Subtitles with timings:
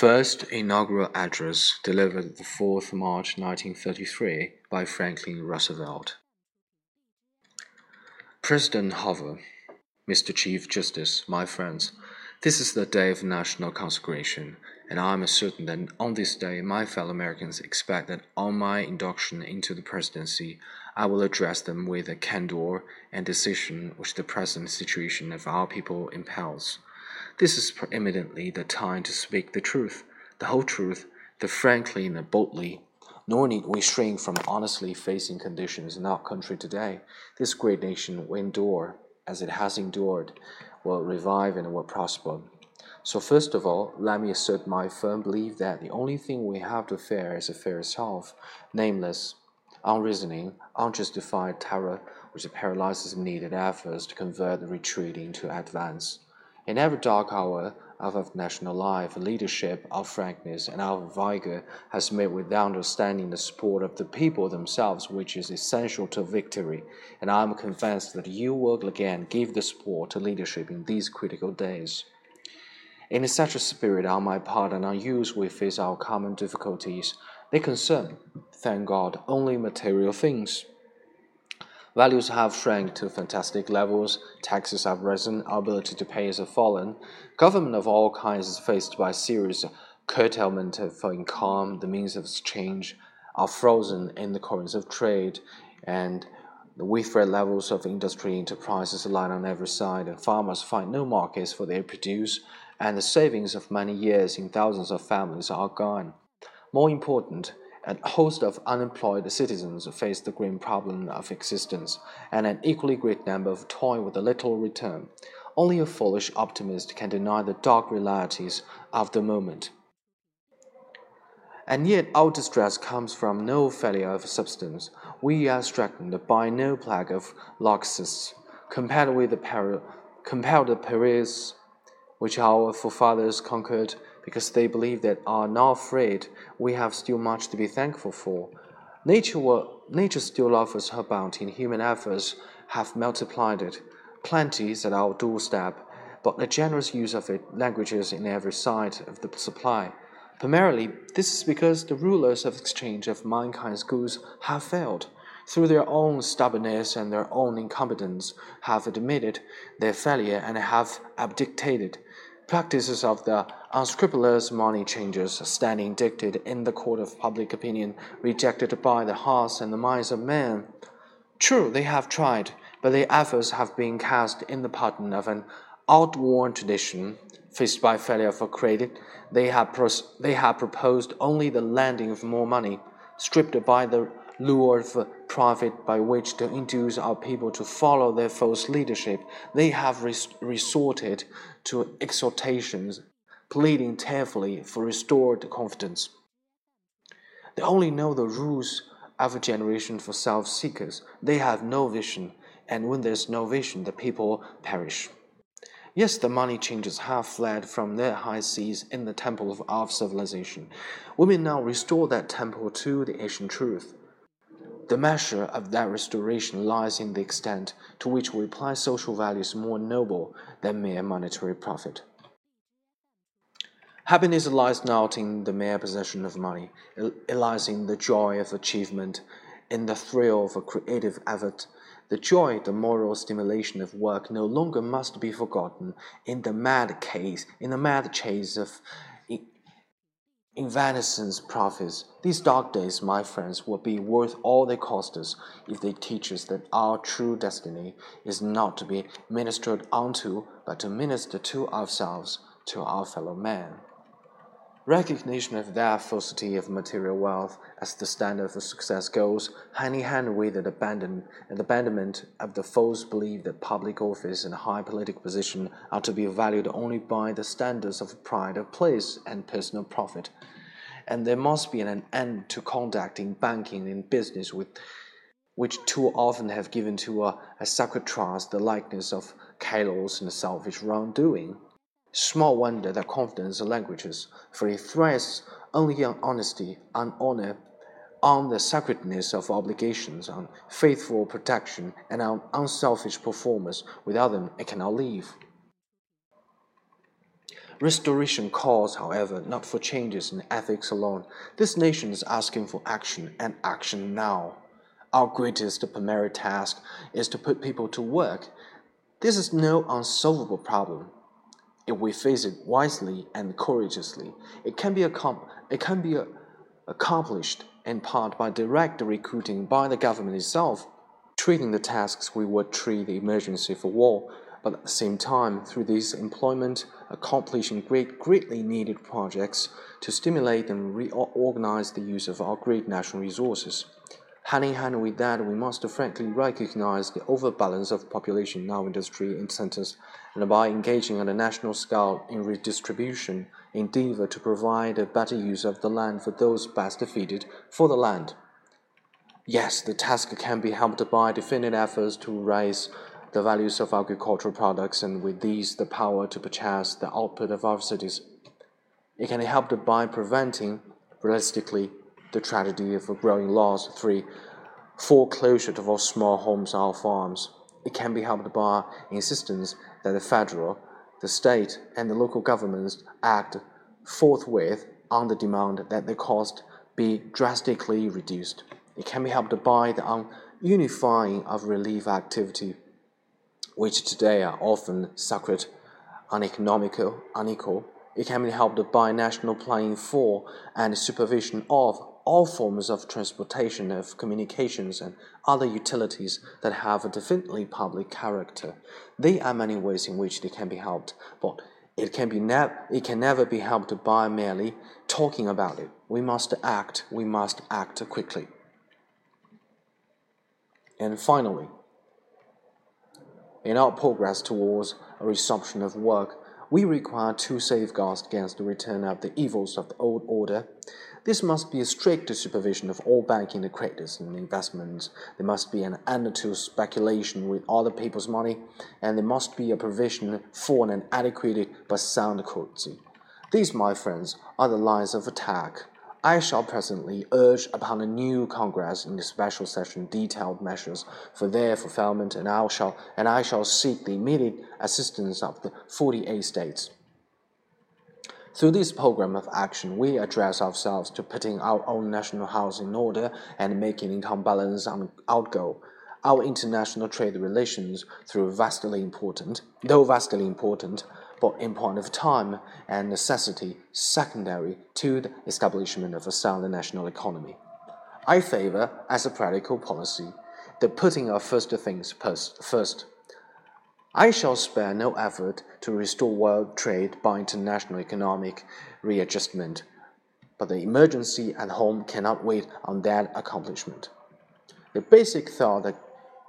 [0.00, 6.16] First inaugural address delivered the 4th March 1933 by Franklin Roosevelt.
[8.40, 9.40] President Hoover,
[10.08, 10.34] Mr.
[10.34, 11.92] Chief Justice, my friends,
[12.40, 14.56] this is the day of national consecration,
[14.88, 18.78] and I am certain that on this day my fellow Americans expect that on my
[18.78, 20.60] induction into the presidency
[20.96, 25.66] I will address them with the candor and decision which the present situation of our
[25.66, 26.78] people impels.
[27.40, 30.04] This is eminently the time to speak the truth,
[30.40, 31.06] the whole truth,
[31.38, 32.82] the frankly and the boldly.
[33.26, 37.00] Nor need we shrink from honestly facing conditions in our country today.
[37.38, 38.96] This great nation will endure,
[39.26, 40.32] as it has endured,
[40.84, 42.40] will revive and will prosper.
[43.04, 46.58] So, first of all, let me assert my firm belief that the only thing we
[46.58, 48.34] have to fear is a fear itself,
[48.74, 49.36] nameless,
[49.82, 56.18] unreasoning, unjustified terror which paralyzes needed efforts to convert the retreat into advance.
[56.70, 62.12] In every dark hour of our national life, leadership, our frankness, and our vigor has
[62.12, 66.84] met with the understanding the support of the people themselves, which is essential to victory.
[67.20, 71.08] And I am convinced that you will again give the support to leadership in these
[71.08, 72.04] critical days.
[73.10, 77.14] In such a spirit, on my part and on yours, we face our common difficulties.
[77.50, 78.16] They concern,
[78.52, 80.66] thank God, only material things.
[81.96, 86.94] Values have shrank to fantastic levels, taxes have risen, our ability to pay has fallen.
[87.36, 89.64] Government of all kinds is faced by serious
[90.06, 92.96] curtailment of income, the means of exchange
[93.34, 95.40] are frozen in the currents of trade,
[95.82, 96.26] and
[96.76, 101.52] the withdrawn levels of industry enterprises lie on every side, and farmers find no markets
[101.52, 102.40] for their produce,
[102.78, 106.14] and the savings of many years in thousands of families are gone.
[106.72, 107.52] More important,
[107.90, 111.98] a host of unemployed citizens face the grim problem of existence,
[112.30, 115.08] and an equally great number of toil with a little return.
[115.56, 119.70] Only a foolish optimist can deny the dark realities of the moment.
[121.66, 124.90] And yet our distress comes from no failure of substance.
[125.22, 128.34] We are stricken by no plague of locusts,
[128.70, 129.82] compared with the peril,
[130.24, 131.54] compared the perils
[132.18, 133.94] which our forefathers conquered
[134.30, 138.48] because they believe that are not afraid, we have still much to be thankful for.
[139.04, 142.36] Nature, will, nature still offers her bounty, and human efforts
[142.68, 143.82] have multiplied it.
[144.22, 145.76] Plenty is at our doorstep,
[146.22, 149.90] but the generous use of it languishes in every side of the supply.
[150.38, 155.08] Primarily, this is because the rulers of exchange of mankind's goods have failed.
[155.48, 159.40] Through their own stubbornness and their own incompetence, have admitted
[159.80, 161.98] their failure and have abdicated
[162.50, 168.82] practices of the unscrupulous money changers standing dictated in the court of public opinion, rejected
[168.82, 170.66] by the hearts and the minds of men.
[171.38, 172.50] True, they have tried,
[172.82, 175.44] but their efforts have been cast in the pattern of an
[175.88, 177.18] outworn tradition.
[177.52, 178.98] Faced by failure for credit,
[179.30, 179.68] they have,
[180.18, 182.80] they have proposed only the lending of more money,
[183.16, 188.28] stripped by the lure of profit by which to induce our people to follow their
[188.28, 189.20] false leadership,
[189.54, 191.24] they have res resorted
[191.64, 193.00] to exhortations,
[193.50, 196.08] pleading tearfully for restored confidence.
[197.56, 198.82] They only know the rules
[199.18, 201.02] of a generation for self seekers.
[201.22, 202.32] They have no vision,
[202.68, 205.10] and when there's no vision, the people perish.
[205.94, 209.88] Yes, the money changers have fled from their high seas in the temple of our
[209.88, 210.68] civilization.
[211.16, 213.94] We may now restore that temple to the ancient truth.
[214.90, 219.54] The measure of that restoration lies in the extent to which we apply social values
[219.54, 222.02] more noble than mere monetary profit.
[224.06, 228.52] Happiness lies not in the mere possession of money, it lies in the joy of
[228.52, 229.20] achievement,
[229.70, 231.68] in the thrill of a creative effort.
[232.08, 235.94] The joy, the moral stimulation of work no longer must be forgotten
[236.26, 238.80] in the mad case, in the mad chase of
[240.60, 245.34] in Vanesson's profits, these dark days, my friends, will be worth all they cost us
[245.66, 247.94] if they teach us that our true destiny
[248.26, 253.72] is not to be ministered unto, but to minister to ourselves, to our fellow men.
[254.84, 260.02] Recognition of that falsity of material wealth as the standard for success goes hand in
[260.02, 265.22] hand with the abandon, abandonment of the false belief that public office and high political
[265.22, 269.84] position are to be valued only by the standards of pride of place and personal
[269.84, 270.28] profit.
[271.10, 274.68] And there must be an end to conduct in banking and business with,
[275.56, 277.66] which too often have given to a, a
[278.06, 281.56] trust the likeness of chaos and selfish wrongdoing.
[282.12, 285.42] Small wonder that confidence languages, for it threats
[285.74, 287.56] only on honesty, on honor,
[288.22, 293.82] on the sacredness of obligations, on faithful protection, and on unselfish performance.
[294.04, 295.34] Without them, it cannot live.
[297.80, 301.24] Restoration calls, however, not for changes in ethics alone.
[301.56, 304.56] This nation is asking for action and action now.
[305.14, 306.82] Our greatest primary task
[307.14, 308.48] is to put people to work.
[309.20, 311.06] This is no unsolvable problem.
[311.86, 316.24] If we face it wisely and courageously, it can be, it can be uh,
[316.86, 320.86] accomplished in part by direct recruiting by the government itself,
[321.38, 324.30] treating the tasks we would treat the emergency for war
[324.62, 329.68] but at the same time, through this employment, accomplishing great, greatly needed projects
[330.00, 333.86] to stimulate and reorganize the use of our great national resources.
[334.44, 338.86] Hand in hand with that, we must frankly recognize the overbalance of population in our
[338.86, 339.96] industry centers,
[340.34, 345.64] and by engaging on a national scale in redistribution, endeavor to provide a better use
[345.64, 348.34] of the land for those best fitted for the land.
[349.46, 352.88] Yes, the task can be helped by definite efforts to raise
[353.32, 357.64] the values of agricultural products and with these the power to purchase the output of
[357.64, 358.22] our cities.
[359.18, 360.80] It can be helped by preventing,
[361.22, 361.90] realistically,
[362.32, 363.88] the tragedy of growing loss.
[364.00, 364.24] Three,
[364.96, 367.50] foreclosure of all small homes or farms.
[367.84, 370.78] It can be helped by insistence that the federal,
[371.20, 373.56] the state, and the local governments act
[374.04, 376.62] forthwith on the demand that the cost
[376.96, 378.64] be drastically reduced.
[378.96, 380.26] It can be helped by the
[380.60, 382.74] unifying of relief activity
[383.80, 385.64] which today are often sacred,
[386.30, 387.82] uneconomical, unequal,
[388.14, 390.44] it can be helped by national planning for
[390.76, 395.14] and supervision of all forms of transportation, of communications, and
[395.48, 398.74] other utilities that have a definitely public character.
[399.18, 401.62] There are many ways in which they can be helped, but
[401.96, 404.74] it can, be ne- it can never be helped by merely
[405.08, 405.88] talking about it.
[406.06, 408.46] We must act, we must act quickly.
[410.98, 411.68] And finally,
[413.64, 416.38] in our progress towards a resumption of work,
[416.70, 420.68] we require two safeguards against the return of the evils of the old order.
[421.24, 425.10] This must be a strict supervision of all banking credits and investments.
[425.36, 428.56] There must be an end to speculation with other people's money,
[429.02, 432.98] and there must be a provision for an adequate but sound currency.
[433.52, 435.86] These, my friends, are the lines of attack
[436.22, 441.48] I shall presently urge upon a new Congress in the special session detailed measures for
[441.48, 446.44] their fulfillment, and I shall and I shall seek the immediate assistance of the 48
[446.44, 446.90] states.
[448.54, 452.94] Through this program of action, we address ourselves to putting our own national house in
[452.94, 455.80] order and making income balance on outgo.
[456.22, 461.04] Our international trade relations, through vastly important, though vastly important,
[461.40, 462.58] but in point of time
[462.88, 467.56] and necessity secondary to the establishment of a sound national economy.
[468.26, 470.32] I favor, as a practical policy,
[470.80, 473.04] the putting of first things first.
[474.14, 478.64] I shall spare no effort to restore world trade by international economic
[479.02, 479.84] readjustment,
[480.58, 484.08] but the emergency at home cannot wait on that accomplishment.
[484.94, 485.96] The basic thought that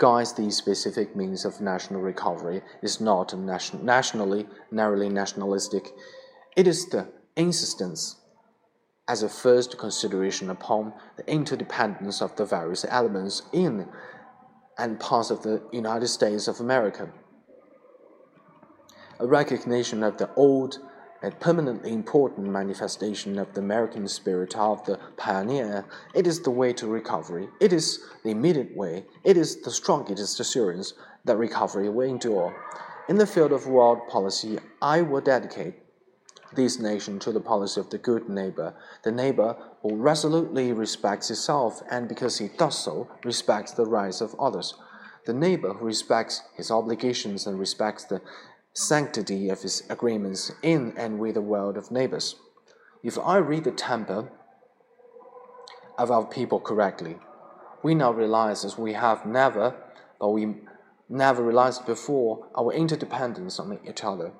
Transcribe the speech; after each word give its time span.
guides 0.01 0.33
the 0.33 0.49
specific 0.49 1.15
means 1.15 1.45
of 1.45 1.61
national 1.61 2.01
recovery 2.01 2.63
is 2.81 2.99
not 2.99 3.37
nation 3.37 3.85
nationally, 3.85 4.47
narrowly 4.71 5.07
nationalistic. 5.09 5.91
It 6.57 6.65
is 6.65 6.89
the 6.89 7.07
insistence 7.35 8.15
as 9.07 9.21
a 9.21 9.29
first 9.29 9.77
consideration 9.77 10.49
upon 10.49 10.93
the 11.17 11.31
interdependence 11.31 12.19
of 12.19 12.35
the 12.35 12.45
various 12.45 12.83
elements 12.89 13.43
in 13.53 13.87
and 14.75 14.99
parts 14.99 15.29
of 15.29 15.43
the 15.43 15.61
United 15.71 16.07
States 16.07 16.47
of 16.47 16.59
America. 16.59 17.11
A 19.19 19.27
recognition 19.27 20.01
of 20.01 20.17
the 20.17 20.33
old 20.33 20.79
a 21.23 21.31
permanently 21.31 21.93
important 21.93 22.47
manifestation 22.47 23.37
of 23.37 23.53
the 23.53 23.61
American 23.61 24.07
spirit 24.07 24.55
of 24.55 24.83
the 24.85 24.99
pioneer. 25.17 25.85
It 26.15 26.25
is 26.25 26.41
the 26.41 26.51
way 26.51 26.73
to 26.73 26.87
recovery. 26.87 27.47
It 27.59 27.71
is 27.71 27.99
the 28.23 28.31
immediate 28.31 28.75
way. 28.75 29.05
It 29.23 29.37
is 29.37 29.61
the 29.61 29.71
strongest 29.71 30.39
assurance 30.39 30.93
that 31.25 31.37
recovery 31.37 31.89
will 31.89 32.09
endure. 32.09 32.55
In 33.07 33.17
the 33.17 33.27
field 33.27 33.51
of 33.51 33.67
world 33.67 34.07
policy, 34.09 34.57
I 34.81 35.01
will 35.01 35.21
dedicate 35.21 35.75
this 36.53 36.79
nation 36.79 37.19
to 37.19 37.31
the 37.31 37.39
policy 37.39 37.79
of 37.79 37.89
the 37.89 37.97
good 37.97 38.27
neighbor, 38.27 38.73
the 39.03 39.11
neighbor 39.11 39.55
who 39.81 39.95
resolutely 39.95 40.73
respects 40.73 41.27
himself 41.27 41.81
and 41.89 42.07
because 42.07 42.37
he 42.37 42.49
does 42.57 42.77
so, 42.83 43.09
respects 43.23 43.71
the 43.71 43.85
rights 43.85 44.21
of 44.21 44.35
others. 44.39 44.75
The 45.25 45.33
neighbor 45.33 45.73
who 45.73 45.85
respects 45.85 46.41
his 46.55 46.71
obligations 46.71 47.45
and 47.45 47.59
respects 47.59 48.05
the 48.05 48.21
sanctity 48.73 49.49
of 49.49 49.61
his 49.61 49.83
agreements 49.89 50.51
in 50.61 50.93
and 50.95 51.19
with 51.19 51.35
the 51.35 51.41
world 51.41 51.77
of 51.77 51.91
neighbors. 51.91 52.35
If 53.03 53.17
I 53.19 53.37
read 53.37 53.65
the 53.65 53.71
temper 53.71 54.29
of 55.97 56.11
our 56.11 56.25
people 56.25 56.59
correctly, 56.59 57.17
we 57.83 57.95
now 57.95 58.11
realize 58.11 58.63
as 58.63 58.77
we 58.77 58.93
have 58.93 59.25
never, 59.25 59.75
but 60.19 60.29
we 60.29 60.55
never 61.09 61.43
realized 61.43 61.85
before, 61.85 62.47
our 62.55 62.71
interdependence 62.71 63.59
on 63.59 63.77
each 63.87 64.03
other, 64.03 64.31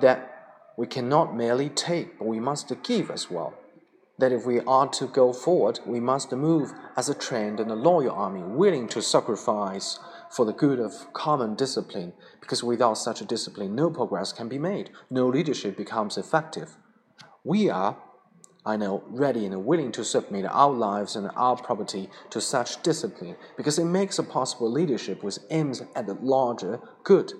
that 0.00 0.30
we 0.76 0.86
cannot 0.86 1.36
merely 1.36 1.68
take, 1.68 2.18
but 2.18 2.26
we 2.26 2.40
must 2.40 2.72
give 2.82 3.10
as 3.10 3.30
well. 3.30 3.54
That 4.18 4.32
if 4.32 4.46
we 4.46 4.60
are 4.60 4.88
to 4.88 5.06
go 5.06 5.32
forward, 5.32 5.80
we 5.84 6.00
must 6.00 6.32
move 6.32 6.72
as 6.96 7.08
a 7.08 7.14
trained 7.14 7.60
and 7.60 7.70
a 7.70 7.74
loyal 7.74 8.14
army, 8.14 8.42
willing 8.42 8.88
to 8.88 9.02
sacrifice 9.02 9.98
for 10.30 10.44
the 10.44 10.52
good 10.52 10.78
of 10.78 11.12
common 11.12 11.54
discipline, 11.54 12.12
because 12.40 12.62
without 12.62 12.94
such 12.94 13.20
a 13.20 13.24
discipline, 13.24 13.74
no 13.74 13.90
progress 13.90 14.32
can 14.32 14.48
be 14.48 14.58
made, 14.58 14.90
no 15.10 15.28
leadership 15.28 15.76
becomes 15.76 16.16
effective. 16.16 16.76
We 17.42 17.68
are, 17.68 17.96
I 18.64 18.76
know, 18.76 19.02
ready 19.08 19.44
and 19.46 19.64
willing 19.64 19.90
to 19.92 20.04
submit 20.04 20.44
our 20.44 20.70
lives 20.70 21.16
and 21.16 21.30
our 21.34 21.56
property 21.56 22.10
to 22.30 22.40
such 22.40 22.82
discipline, 22.82 23.36
because 23.56 23.78
it 23.78 23.86
makes 23.86 24.18
a 24.18 24.22
possible 24.22 24.70
leadership 24.70 25.22
with 25.24 25.38
aims 25.50 25.82
at 25.96 26.06
the 26.06 26.14
larger 26.14 26.78
good. 27.02 27.32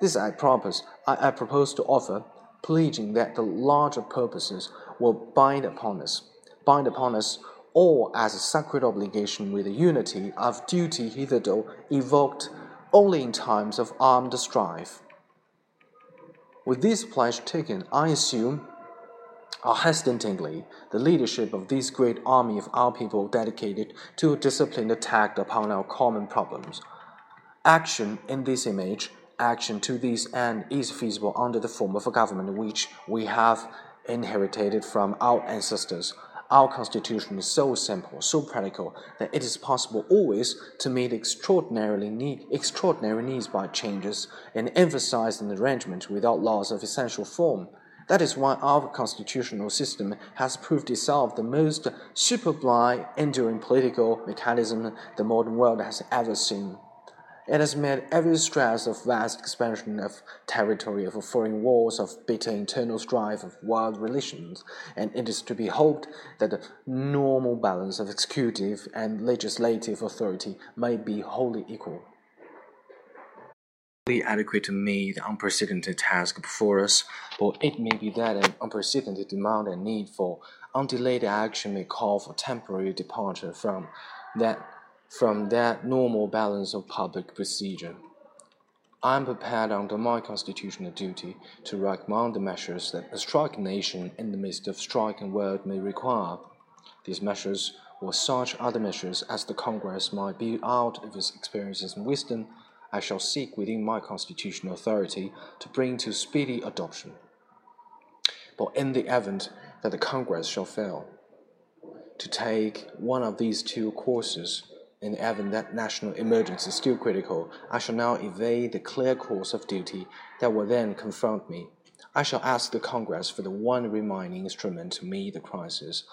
This 0.00 0.14
I 0.14 0.30
propose, 0.30 0.84
I, 1.06 1.28
I 1.28 1.30
propose 1.32 1.74
to 1.74 1.82
offer, 1.84 2.24
pledging 2.62 3.14
that 3.14 3.34
the 3.34 3.42
larger 3.42 4.02
purposes 4.02 4.70
will 5.00 5.14
bind 5.34 5.64
upon 5.64 6.00
us, 6.02 6.22
bind 6.64 6.86
upon 6.86 7.14
us 7.14 7.38
or 7.74 8.10
as 8.14 8.34
a 8.34 8.38
sacred 8.38 8.84
obligation 8.84 9.52
with 9.52 9.64
the 9.64 9.72
unity 9.72 10.32
of 10.36 10.66
duty 10.66 11.08
hitherto 11.08 11.66
evoked 11.90 12.50
only 12.92 13.22
in 13.22 13.32
times 13.32 13.78
of 13.78 13.92
armed 14.00 14.34
strife. 14.38 15.00
With 16.64 16.82
this 16.82 17.04
pledge 17.04 17.44
taken, 17.44 17.84
I 17.92 18.08
assume 18.08 18.66
unhesitatingly 19.64 20.64
the 20.90 20.98
leadership 20.98 21.52
of 21.52 21.68
this 21.68 21.90
great 21.90 22.18
army 22.24 22.58
of 22.58 22.68
our 22.72 22.92
people 22.92 23.26
dedicated 23.28 23.94
to 24.16 24.32
a 24.32 24.36
disciplined 24.36 24.92
attack 24.92 25.38
upon 25.38 25.70
our 25.70 25.84
common 25.84 26.26
problems. 26.26 26.80
Action 27.64 28.18
in 28.28 28.44
this 28.44 28.66
image, 28.66 29.10
action 29.38 29.80
to 29.80 29.98
this 29.98 30.32
end, 30.32 30.64
is 30.70 30.90
feasible 30.90 31.32
under 31.36 31.58
the 31.58 31.68
form 31.68 31.96
of 31.96 32.06
a 32.06 32.10
government 32.10 32.56
which 32.56 32.88
we 33.06 33.26
have 33.26 33.68
inherited 34.08 34.84
from 34.84 35.16
our 35.20 35.42
ancestors. 35.46 36.14
Our 36.50 36.72
constitution 36.72 37.38
is 37.38 37.46
so 37.46 37.74
simple, 37.74 38.22
so 38.22 38.40
practical, 38.40 38.96
that 39.18 39.34
it 39.34 39.44
is 39.44 39.58
possible 39.58 40.06
always 40.08 40.56
to 40.78 40.88
meet 40.88 41.12
extraordinarily 41.12 42.46
extraordinary 42.50 43.22
needs 43.22 43.46
by 43.46 43.66
changes 43.66 44.28
and 44.54 44.72
emphasize 44.74 45.42
an 45.42 45.52
arrangement 45.52 46.08
without 46.08 46.40
loss 46.40 46.70
of 46.70 46.82
essential 46.82 47.26
form. 47.26 47.68
That 48.08 48.22
is 48.22 48.38
why 48.38 48.54
our 48.62 48.88
constitutional 48.88 49.68
system 49.68 50.14
has 50.36 50.56
proved 50.56 50.90
itself 50.90 51.36
the 51.36 51.42
most 51.42 51.86
sublime, 52.14 53.04
enduring 53.18 53.58
political 53.58 54.22
mechanism 54.26 54.96
the 55.18 55.24
modern 55.24 55.56
world 55.56 55.82
has 55.82 56.02
ever 56.10 56.34
seen. 56.34 56.78
It 57.50 57.60
has 57.60 57.74
met 57.74 58.06
every 58.12 58.36
stress 58.36 58.86
of 58.86 59.02
vast 59.04 59.40
expansion 59.40 60.00
of 60.00 60.20
territory, 60.46 61.06
of 61.06 61.14
foreign 61.24 61.62
wars, 61.62 61.98
of 61.98 62.26
bitter 62.26 62.50
internal 62.50 62.98
strife, 62.98 63.42
of 63.42 63.56
world 63.62 63.96
relations, 63.96 64.64
and 64.94 65.10
it 65.14 65.30
is 65.30 65.40
to 65.42 65.54
be 65.54 65.68
hoped 65.68 66.08
that 66.40 66.50
the 66.50 66.60
normal 66.86 67.56
balance 67.56 68.00
of 68.00 68.10
executive 68.10 68.86
and 68.94 69.24
legislative 69.24 70.02
authority 70.02 70.58
may 70.76 70.98
be 70.98 71.20
wholly 71.20 71.64
equal. 71.68 72.02
Adequate 74.24 74.64
to 74.64 74.72
meet 74.72 75.16
the 75.16 75.26
unprecedented 75.26 75.96
task 75.98 76.40
before 76.40 76.80
us, 76.80 77.04
but 77.40 77.56
it 77.62 77.78
may 77.78 77.96
be 77.96 78.10
that 78.10 78.36
an 78.36 78.54
unprecedented 78.60 79.28
demand 79.28 79.68
and 79.68 79.84
need 79.84 80.08
for 80.10 80.40
undelayed 80.74 81.24
action 81.24 81.74
may 81.74 81.84
call 81.84 82.18
for 82.18 82.34
temporary 82.34 82.92
departure 82.92 83.52
from 83.52 83.88
that 84.36 84.58
from 85.08 85.48
that 85.48 85.86
normal 85.86 86.28
balance 86.28 86.74
of 86.74 86.86
public 86.86 87.34
procedure. 87.34 87.96
I 89.02 89.16
am 89.16 89.24
prepared 89.24 89.70
under 89.70 89.96
my 89.96 90.20
constitutional 90.20 90.90
duty 90.90 91.36
to 91.64 91.76
recommend 91.76 92.34
the 92.34 92.40
measures 92.40 92.90
that 92.92 93.08
a 93.12 93.18
striking 93.18 93.64
nation 93.64 94.10
in 94.18 94.32
the 94.32 94.36
midst 94.36 94.68
of 94.68 94.76
striking 94.76 95.32
world 95.32 95.64
may 95.64 95.78
require. 95.78 96.38
These 97.04 97.22
measures 97.22 97.74
or 98.00 98.12
such 98.12 98.56
other 98.58 98.80
measures 98.80 99.22
as 99.22 99.44
the 99.44 99.54
Congress 99.54 100.12
might 100.12 100.38
be 100.38 100.58
out 100.62 101.02
of 101.04 101.16
its 101.16 101.34
experiences 101.34 101.96
and 101.96 102.04
wisdom, 102.04 102.48
I 102.92 103.00
shall 103.00 103.18
seek 103.18 103.56
within 103.56 103.84
my 103.84 104.00
constitutional 104.00 104.74
authority 104.74 105.32
to 105.60 105.68
bring 105.68 105.96
to 105.98 106.12
speedy 106.12 106.60
adoption. 106.62 107.12
But 108.58 108.76
in 108.76 108.92
the 108.92 109.06
event 109.06 109.50
that 109.82 109.92
the 109.92 109.98
Congress 109.98 110.46
shall 110.46 110.64
fail 110.64 111.06
to 112.18 112.28
take 112.28 112.88
one 112.96 113.22
of 113.22 113.38
these 113.38 113.62
two 113.62 113.92
courses, 113.92 114.64
in 115.00 115.12
the 115.12 115.30
event 115.30 115.52
that 115.52 115.74
national 115.74 116.12
emergency 116.14 116.70
still 116.70 116.96
critical, 116.96 117.50
I 117.70 117.78
shall 117.78 117.94
now 117.94 118.14
evade 118.14 118.72
the 118.72 118.80
clear 118.80 119.14
course 119.14 119.54
of 119.54 119.66
duty 119.66 120.06
that 120.40 120.52
will 120.52 120.66
then 120.66 120.94
confront 120.94 121.48
me. 121.48 121.68
I 122.14 122.22
shall 122.22 122.40
ask 122.42 122.72
the 122.72 122.80
Congress 122.80 123.30
for 123.30 123.42
the 123.42 123.50
one 123.50 123.90
remaining 123.90 124.44
instrument 124.44 124.94
to 124.94 125.04
meet 125.04 125.34
the 125.34 125.40
crisis, 125.40 126.04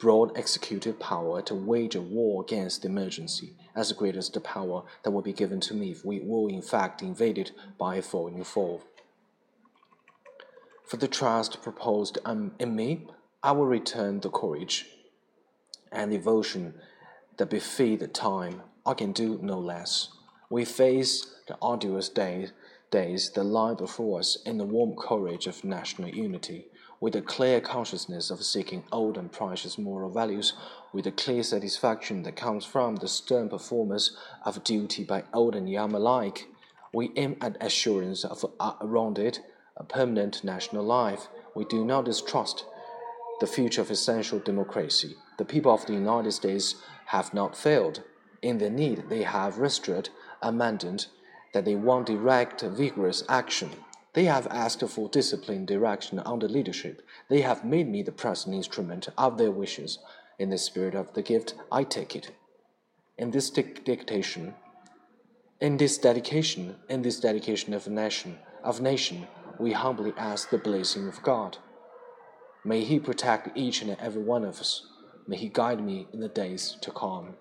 broad 0.00 0.36
executive 0.36 0.98
power 0.98 1.40
to 1.42 1.54
wage 1.54 1.94
a 1.94 2.00
war 2.00 2.42
against 2.42 2.82
the 2.82 2.88
emergency, 2.88 3.54
as 3.76 3.92
great 3.92 4.16
as 4.16 4.28
the 4.28 4.40
power 4.40 4.82
that 5.04 5.12
will 5.12 5.22
be 5.22 5.32
given 5.32 5.60
to 5.60 5.74
me 5.74 5.92
if 5.92 6.04
we 6.04 6.20
were 6.20 6.50
in 6.50 6.62
fact 6.62 7.02
invaded 7.02 7.52
by 7.78 7.96
a 7.96 8.02
foreign 8.02 8.42
foe. 8.42 8.82
For 10.84 10.96
the 10.96 11.08
trust 11.08 11.62
proposed 11.62 12.18
um, 12.24 12.52
in 12.58 12.74
me, 12.74 13.06
I 13.42 13.52
will 13.52 13.66
return 13.66 14.20
the 14.20 14.30
courage 14.30 14.86
and 15.92 16.10
devotion 16.10 16.74
that 17.36 17.50
befit 17.50 18.00
the 18.00 18.08
time, 18.08 18.62
I 18.84 18.94
can 18.94 19.12
do 19.12 19.38
no 19.42 19.58
less. 19.58 20.08
We 20.50 20.64
face 20.64 21.34
the 21.48 21.56
arduous 21.62 22.08
days, 22.08 22.52
days 22.90 23.30
that 23.30 23.44
lie 23.44 23.74
before 23.74 24.18
us 24.18 24.36
in 24.44 24.58
the 24.58 24.64
warm 24.64 24.96
courage 24.96 25.46
of 25.46 25.64
national 25.64 26.10
unity, 26.10 26.66
with 27.00 27.16
a 27.16 27.22
clear 27.22 27.60
consciousness 27.60 28.30
of 28.30 28.44
seeking 28.44 28.84
old 28.92 29.16
and 29.16 29.32
precious 29.32 29.78
moral 29.78 30.10
values, 30.10 30.52
with 30.92 31.06
a 31.06 31.12
clear 31.12 31.42
satisfaction 31.42 32.22
that 32.22 32.36
comes 32.36 32.64
from 32.64 32.96
the 32.96 33.08
stern 33.08 33.48
performance 33.48 34.16
of 34.44 34.62
duty 34.62 35.02
by 35.04 35.24
old 35.32 35.56
and 35.56 35.70
young 35.70 35.94
alike. 35.94 36.48
We 36.92 37.12
aim 37.16 37.36
at 37.40 37.56
assurance 37.60 38.24
of 38.24 38.44
around 38.60 38.90
rounded, 38.90 39.38
a 39.76 39.84
permanent 39.84 40.44
national 40.44 40.84
life. 40.84 41.28
We 41.54 41.64
do 41.64 41.84
not 41.84 42.04
distrust 42.04 42.66
the 43.42 43.46
future 43.48 43.80
of 43.80 43.90
essential 43.90 44.38
democracy. 44.38 45.16
The 45.36 45.44
people 45.44 45.74
of 45.74 45.84
the 45.86 45.94
United 45.94 46.30
States 46.30 46.76
have 47.06 47.34
not 47.34 47.56
failed. 47.56 48.04
In 48.40 48.58
their 48.58 48.70
need, 48.70 49.08
they 49.08 49.24
have 49.24 49.58
restored 49.58 50.10
a 50.40 50.52
that 51.52 51.64
they 51.64 51.74
want 51.74 52.06
direct, 52.06 52.62
vigorous 52.62 53.24
action. 53.28 53.70
They 54.12 54.26
have 54.26 54.46
asked 54.46 54.88
for 54.88 55.08
disciplined 55.08 55.66
direction 55.66 56.20
under 56.20 56.46
leadership. 56.46 57.02
They 57.28 57.40
have 57.40 57.64
made 57.64 57.88
me 57.88 58.04
the 58.04 58.12
present 58.12 58.54
instrument 58.54 59.08
of 59.18 59.38
their 59.38 59.50
wishes. 59.50 59.98
In 60.38 60.50
the 60.50 60.56
spirit 60.56 60.94
of 60.94 61.12
the 61.14 61.22
gift, 61.22 61.54
I 61.72 61.82
take 61.82 62.14
it. 62.14 62.30
In 63.18 63.32
this 63.32 63.50
dictation, 63.50 64.54
in 65.60 65.78
this 65.78 65.98
dedication, 65.98 66.76
in 66.88 67.02
this 67.02 67.18
dedication 67.18 67.74
of 67.74 67.88
nation, 67.88 68.38
of 68.62 68.80
nation, 68.80 69.26
we 69.58 69.72
humbly 69.72 70.12
ask 70.16 70.50
the 70.50 70.58
blessing 70.58 71.08
of 71.08 71.20
God. 71.24 71.58
May 72.64 72.84
He 72.84 73.00
protect 73.00 73.56
each 73.56 73.82
and 73.82 73.96
every 73.98 74.22
one 74.22 74.44
of 74.44 74.60
us. 74.60 74.86
May 75.26 75.36
He 75.36 75.48
guide 75.48 75.84
me 75.84 76.06
in 76.12 76.20
the 76.20 76.28
days 76.28 76.76
to 76.80 76.90
come. 76.90 77.34